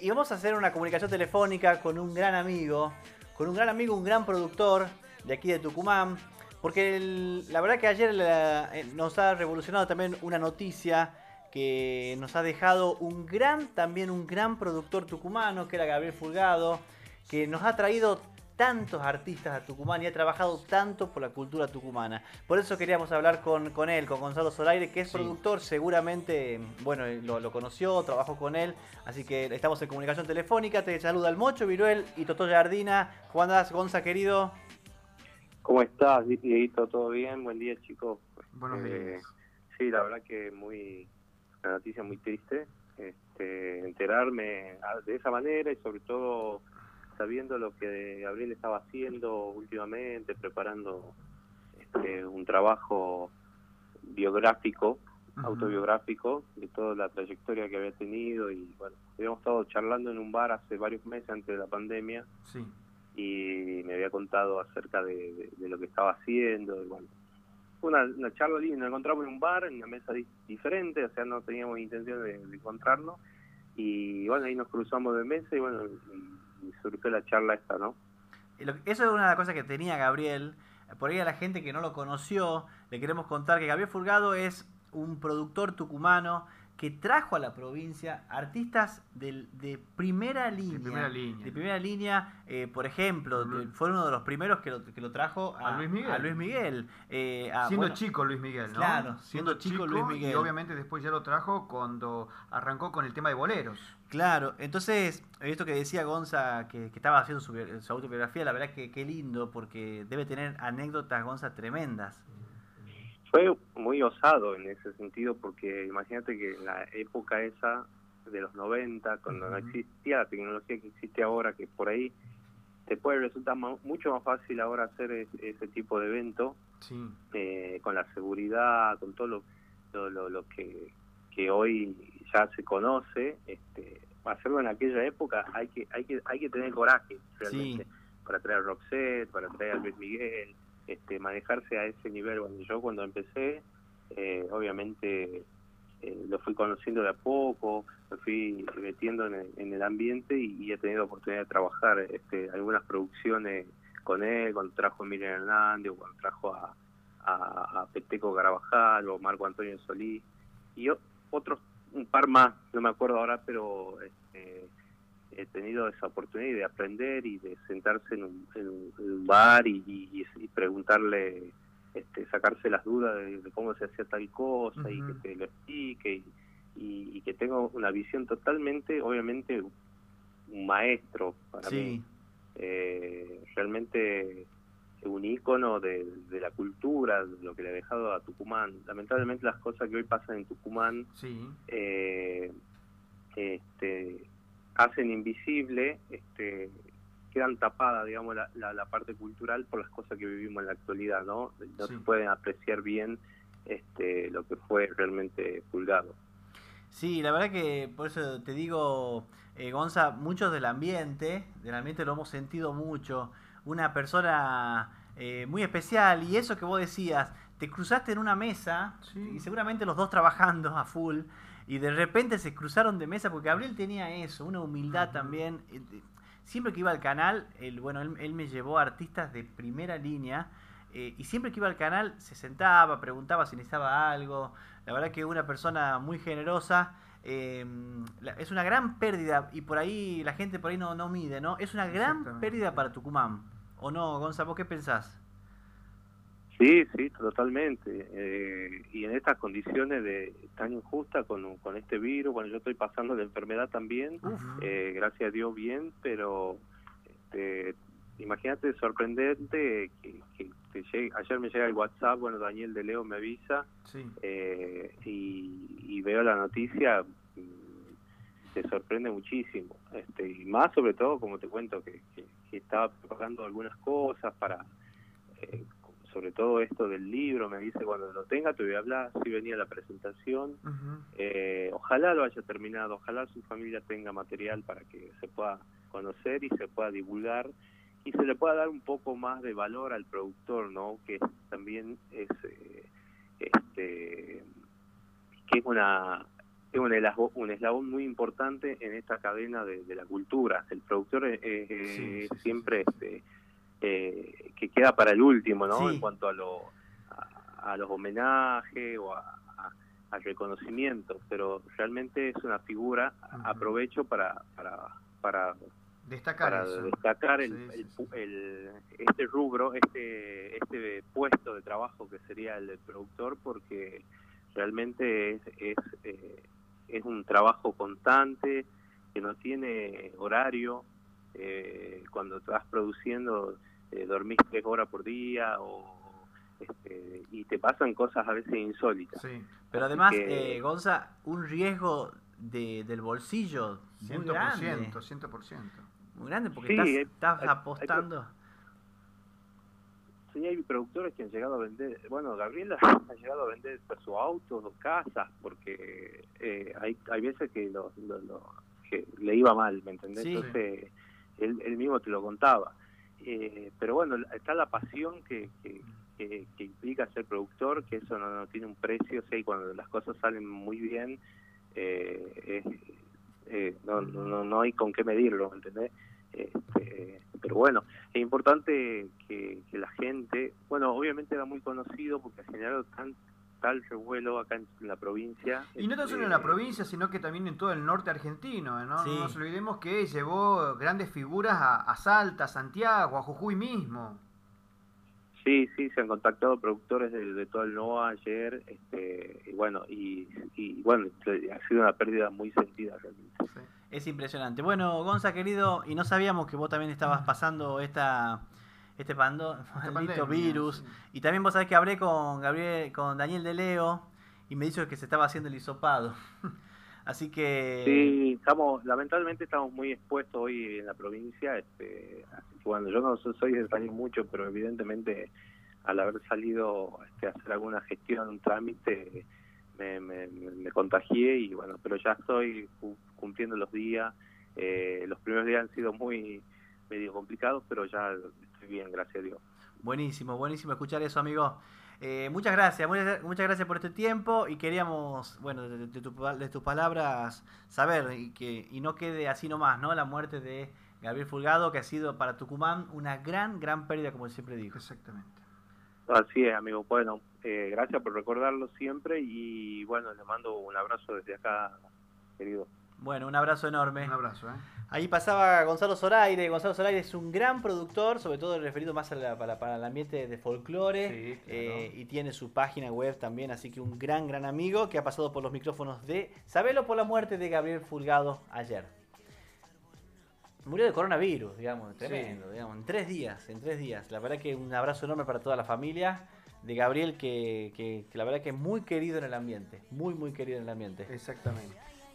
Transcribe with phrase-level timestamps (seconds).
[0.00, 2.92] Y vamos a hacer una comunicación telefónica con un gran amigo,
[3.36, 4.86] con un gran amigo, un gran productor
[5.24, 6.16] de aquí de Tucumán,
[6.62, 6.98] porque
[7.50, 11.12] la verdad que ayer eh, nos ha revolucionado también una noticia
[11.52, 16.80] que nos ha dejado un gran, también un gran productor tucumano, que era Gabriel Fulgado,
[17.28, 18.20] que nos ha traído
[18.56, 22.22] tantos artistas a Tucumán y ha trabajado tanto por la cultura tucumana.
[22.46, 27.04] Por eso queríamos hablar con, con él, con Gonzalo Solaire, que es productor, seguramente, bueno,
[27.06, 30.84] lo, conoció, trabajó con él, así que estamos en comunicación telefónica.
[30.84, 33.10] Te saluda el Mocho, Viruel y Toto Jardina.
[33.32, 34.52] ¿Cómo andás, Gonza, querido?
[35.62, 36.86] ¿Cómo estás, Dieguito?
[36.86, 37.42] ¿Todo bien?
[37.42, 38.18] Buen día, chicos.
[38.52, 39.22] Buenos eh, días.
[39.78, 41.08] Sí, la verdad que muy
[41.62, 42.66] una noticia muy triste
[42.98, 44.76] este, enterarme
[45.06, 46.60] de esa manera y sobre todo
[47.16, 51.12] sabiendo lo que Gabriel estaba haciendo últimamente, preparando
[51.80, 53.30] este, un trabajo
[54.02, 54.98] biográfico,
[55.36, 60.30] autobiográfico, de toda la trayectoria que había tenido y bueno, habíamos estado charlando en un
[60.30, 62.24] bar hace varios meses antes de la pandemia
[63.16, 67.06] y me había contado acerca de, lo que estaba haciendo y bueno,
[67.82, 70.12] una, una charla linda, nos encontramos en un bar, en una mesa
[70.48, 73.16] diferente, o sea, no teníamos intención de, encontrarnos
[73.76, 75.82] y bueno, ahí nos cruzamos de mesa y bueno,
[76.82, 77.94] surgió la charla esta, ¿no?
[78.58, 80.54] Eso es una de las cosas que tenía Gabriel.
[80.98, 84.34] Por ahí a la gente que no lo conoció, le queremos contar que Gabriel Fulgado
[84.34, 90.78] es un productor tucumano que trajo a la provincia artistas de, de primera línea.
[90.78, 91.44] De primera línea.
[91.44, 95.12] De primera línea, eh, por ejemplo, fue uno de los primeros que lo, que lo
[95.12, 96.10] trajo a, Luis Miguel.
[96.10, 98.78] A Luis Miguel eh, siendo chico Luis Miguel, ¿no?
[98.78, 100.32] Claro, siendo, chico, Luis Miguel.
[100.32, 103.78] Y obviamente después ya lo trajo cuando arrancó con el tema de boleros.
[104.08, 108.90] Claro, entonces, esto que decía Gonza, que, estaba haciendo su, su, autobiografía, la verdad que
[108.90, 112.20] qué lindo, porque debe tener anécdotas, Gonza, tremendas
[113.34, 117.84] fue muy osado en ese sentido porque imagínate que en la época esa
[118.30, 122.12] de los 90, cuando no existía la tecnología que existe ahora, que por ahí
[122.86, 126.54] te puede resultar mucho más fácil ahora hacer ese tipo de evento,
[127.32, 130.92] eh, con la seguridad, con todo lo, lo, lo, que,
[131.34, 131.92] que hoy
[132.32, 136.70] ya se conoce, este, hacerlo en aquella época hay que hay que hay que tener
[136.70, 137.84] coraje realmente
[138.24, 140.54] para traer a Roxette, para traer a Luis Miguel,
[140.86, 142.40] este, manejarse a ese nivel.
[142.40, 143.62] Bueno, yo cuando empecé,
[144.16, 145.42] eh, obviamente
[146.02, 150.76] eh, lo fui conociendo de a poco, me fui metiendo en el, ambiente y, he
[150.76, 153.66] tenido oportunidad de trabajar este, algunas producciones
[154.02, 156.74] con él, cuando trajo a Miriam Hernández, o cuando trajo a,
[157.24, 160.22] a, Peteco Carabajal o Marco Antonio Solís,
[160.76, 160.88] y
[161.30, 161.58] otros,
[161.92, 164.66] un par más, no me acuerdo ahora, pero este,
[165.36, 169.82] he tenido esa oportunidad de aprender y de sentarse en un, bar y,
[170.54, 171.50] preguntarle,
[171.94, 176.22] este, sacarse las dudas de, cómo se hacía tal cosa y que te lo explique
[176.76, 182.02] y, que tengo una visión totalmente, obviamente, un maestro para mí.
[182.56, 184.46] Eh, realmente
[185.08, 188.74] un ícono de, la cultura, de lo que le ha dejado a Tucumán.
[188.86, 191.06] Lamentablemente las cosas que hoy pasan en Tucumán
[191.68, 192.52] eh,
[193.36, 194.24] este,
[194.74, 196.70] hacen invisible, este,
[197.34, 201.24] quedan tapadas, digamos, la, la, parte cultural por las cosas que vivimos en la actualidad,
[201.24, 201.50] ¿no?
[201.76, 203.18] No se pueden apreciar bien
[203.66, 206.14] este, lo que fue realmente pulgado.
[206.90, 212.04] Sí, la verdad que por eso te digo, eh, Gonza, muchos del ambiente, del ambiente
[212.04, 213.32] lo hemos sentido mucho.
[213.64, 218.94] Una persona eh, muy especial y eso que vos decías, te cruzaste en una mesa
[219.32, 221.22] y seguramente los dos trabajando a full
[221.66, 225.60] y de repente se cruzaron de mesa porque Gabriel tenía eso, una humildad también.
[225.72, 225.80] Eh,
[226.44, 230.48] siempre que iba al canal, él, bueno, él, me llevó a artistas de primera línea
[230.92, 234.52] eh, y siempre que iba al canal se sentaba, preguntaba si necesitaba algo.
[234.86, 236.94] La verdad que una persona muy generosa.
[237.26, 238.04] Em,
[238.36, 241.56] es una gran pérdida y por ahí la gente por ahí no, no mide, ¿no?
[241.58, 243.42] Es una gran pérdida para Tucumán.
[243.78, 244.54] ¿O no, Gonzalo?
[244.54, 245.23] ¿Qué pensás?
[246.64, 248.08] Sí, sí, totalmente.
[248.14, 252.72] Eh, y en estas condiciones de tan injustas con, con este virus, bueno, yo estoy
[252.72, 254.18] pasando la enfermedad también,
[254.62, 256.56] eh, gracias a Dios bien, pero
[257.06, 257.74] este,
[258.18, 263.66] imagínate sorprendente que, que ayer me llega el WhatsApp, bueno, Daniel de Leo me avisa
[264.22, 269.76] eh, y, veo la noticia, mm, te sorprende muchísimo.
[269.92, 274.32] Este, y más sobre todo, como te cuento, que, que, que estaba preparando algunas cosas
[274.38, 274.64] para
[276.14, 279.30] sobre todo esto del libro, me dice cuando lo tenga te voy a hablar, si
[279.30, 280.56] venía la presentación,
[281.18, 285.58] eh, ojalá lo haya terminado, ojalá su familia tenga material para que se pueda
[285.90, 287.50] conocer y se pueda divulgar
[288.04, 290.98] y se le pueda dar un poco más de valor al productor, ¿no?
[291.04, 291.18] Que
[291.50, 292.84] también es, eh,
[293.40, 294.42] este,
[295.50, 296.24] que es una,
[296.72, 300.64] es un eslabón, un eslabón muy importante en esta cadena de, la cultura.
[300.70, 303.22] El productor es, siempre este,
[303.80, 305.90] eh, que queda para el último, ¿no?
[305.90, 306.70] En cuanto a, lo,
[307.58, 313.12] a, los homenajes o al reconocimiento, pero realmente es una figura,
[313.44, 314.78] aprovecho para, para,
[315.20, 315.54] para
[316.08, 317.70] destacar, para destacar el,
[318.98, 324.02] este rubro, este, este puesto de trabajo que sería el del productor, porque
[324.54, 326.42] realmente es, es, eh,
[326.88, 328.64] es un trabajo constante,
[329.12, 330.84] que no tiene horario,
[331.34, 333.58] eh, cuando estás produciendo
[333.90, 335.94] eh, dormís tres horas por día o
[336.60, 339.20] este, y te pasan cosas a veces insólitas.
[339.20, 339.42] Sí.
[339.70, 344.90] Pero además, eh, Gonza, un riesgo de, del bolsillo 100%, muy grande.
[344.90, 345.58] 100%.
[346.16, 348.24] Muy grande porque estás, apostando.
[350.32, 354.16] sí, hay productores que han llegado a vender, bueno, Gabriela ha llegado a vender su
[354.16, 357.90] auto o casas porque eh, hay, hay veces que, lo,
[358.88, 360.24] que le iba mal, ¿me entendés?
[360.24, 360.88] Entonces,
[361.38, 362.72] él, mismo te lo contaba.
[363.24, 365.82] Eh, pero bueno, está la pasión que, que,
[366.58, 370.46] implica ser productor, que eso no, tiene un precio, o y cuando las cosas salen
[370.46, 371.18] muy bien,
[371.74, 372.62] eh,
[373.46, 375.90] eh, no, no, no hay con qué medirlo, ¿entendés?
[376.32, 382.40] Este, pero bueno, es importante que, que, la gente, bueno, obviamente era muy conocido porque
[382.40, 383.14] ha generado tan,
[383.60, 385.64] tal revuelo acá en, la provincia.
[385.74, 388.10] Y no tan solo en la este, provincia, sino que también en todo el norte
[388.10, 388.84] argentino.
[388.84, 389.04] ¿no?
[389.04, 394.18] No nos olvidemos que llevó grandes figuras a, Salta, a Santiago, a Jujuy mismo.
[395.44, 400.26] Sí, sí, se han contactado productores de, todo el NOA ayer, este, y bueno, y,
[400.82, 403.34] bueno, ha sido una pérdida muy sentida realmente.
[403.90, 404.62] Es impresionante.
[404.62, 408.40] Bueno, Gonza, querido, y no sabíamos que vos también estabas pasando esta
[408.98, 410.84] este pando, maldito virus.
[411.12, 414.02] Y también vos sabés que hablé con Gabriel, con Daniel de Leo
[414.48, 416.14] y me dijo que se estaba haciendo el hisopado.
[417.04, 417.82] Así que...
[417.84, 421.58] Sí, estamos, lamentablemente estamos muy expuestos hoy en la provincia.
[421.58, 422.24] Este,
[422.64, 425.30] bueno, yo no soy de salir mucho, pero evidentemente
[425.84, 429.26] al haber salido este, a hacer alguna gestión, un trámite,
[429.78, 432.68] me, me, me, contagié y bueno, pero ya estoy
[433.16, 434.14] cumpliendo los días.
[434.56, 436.40] Eh, los primeros días han sido muy
[436.90, 438.12] medio complicados, pero ya
[438.68, 439.38] bien, gracias a Dios.
[439.82, 441.58] Buenísimo, buenísimo escuchar eso, amigo.
[442.00, 447.44] Eh, muchas gracias, muchas, gracias por este tiempo y queríamos, bueno, de, de, tus palabras
[447.68, 449.94] saber y que y no quede así nomás, ¿no?
[449.94, 450.70] La muerte de
[451.02, 454.78] Gabriel Fulgado, que ha sido para Tucumán una gran, gran pérdida, como siempre dijo.
[454.78, 455.28] Exactamente.
[456.08, 456.84] Así es, amigo.
[456.88, 461.72] Bueno, eh, gracias por recordarlo siempre y bueno, le mando un abrazo desde acá,
[462.38, 462.66] querido.
[462.98, 464.04] Bueno, un abrazo enorme.
[464.04, 464.54] Un abrazo, ¿eh?
[464.94, 466.48] Ahí pasaba Gonzalo Zoraire.
[466.48, 471.40] Gonzalo Zoraire es un gran productor, sobre todo referido más para, el ambiente de folclore.
[471.48, 475.02] Eh, y tiene su página web también, así que un gran, gran amigo que ha
[475.02, 478.84] pasado por los micrófonos de Sabelo por la muerte de Gabriel Fulgado ayer.
[480.64, 484.10] Murió de coronavirus, digamos, tremendo, digamos, en tres días, en tres días.
[484.10, 486.28] La verdad que un abrazo enorme para toda la familia
[486.62, 490.32] de Gabriel, que, que la verdad que es muy querido en el ambiente, muy, muy
[490.32, 491.06] querido en el ambiente.
[491.10, 491.83] Exactamente.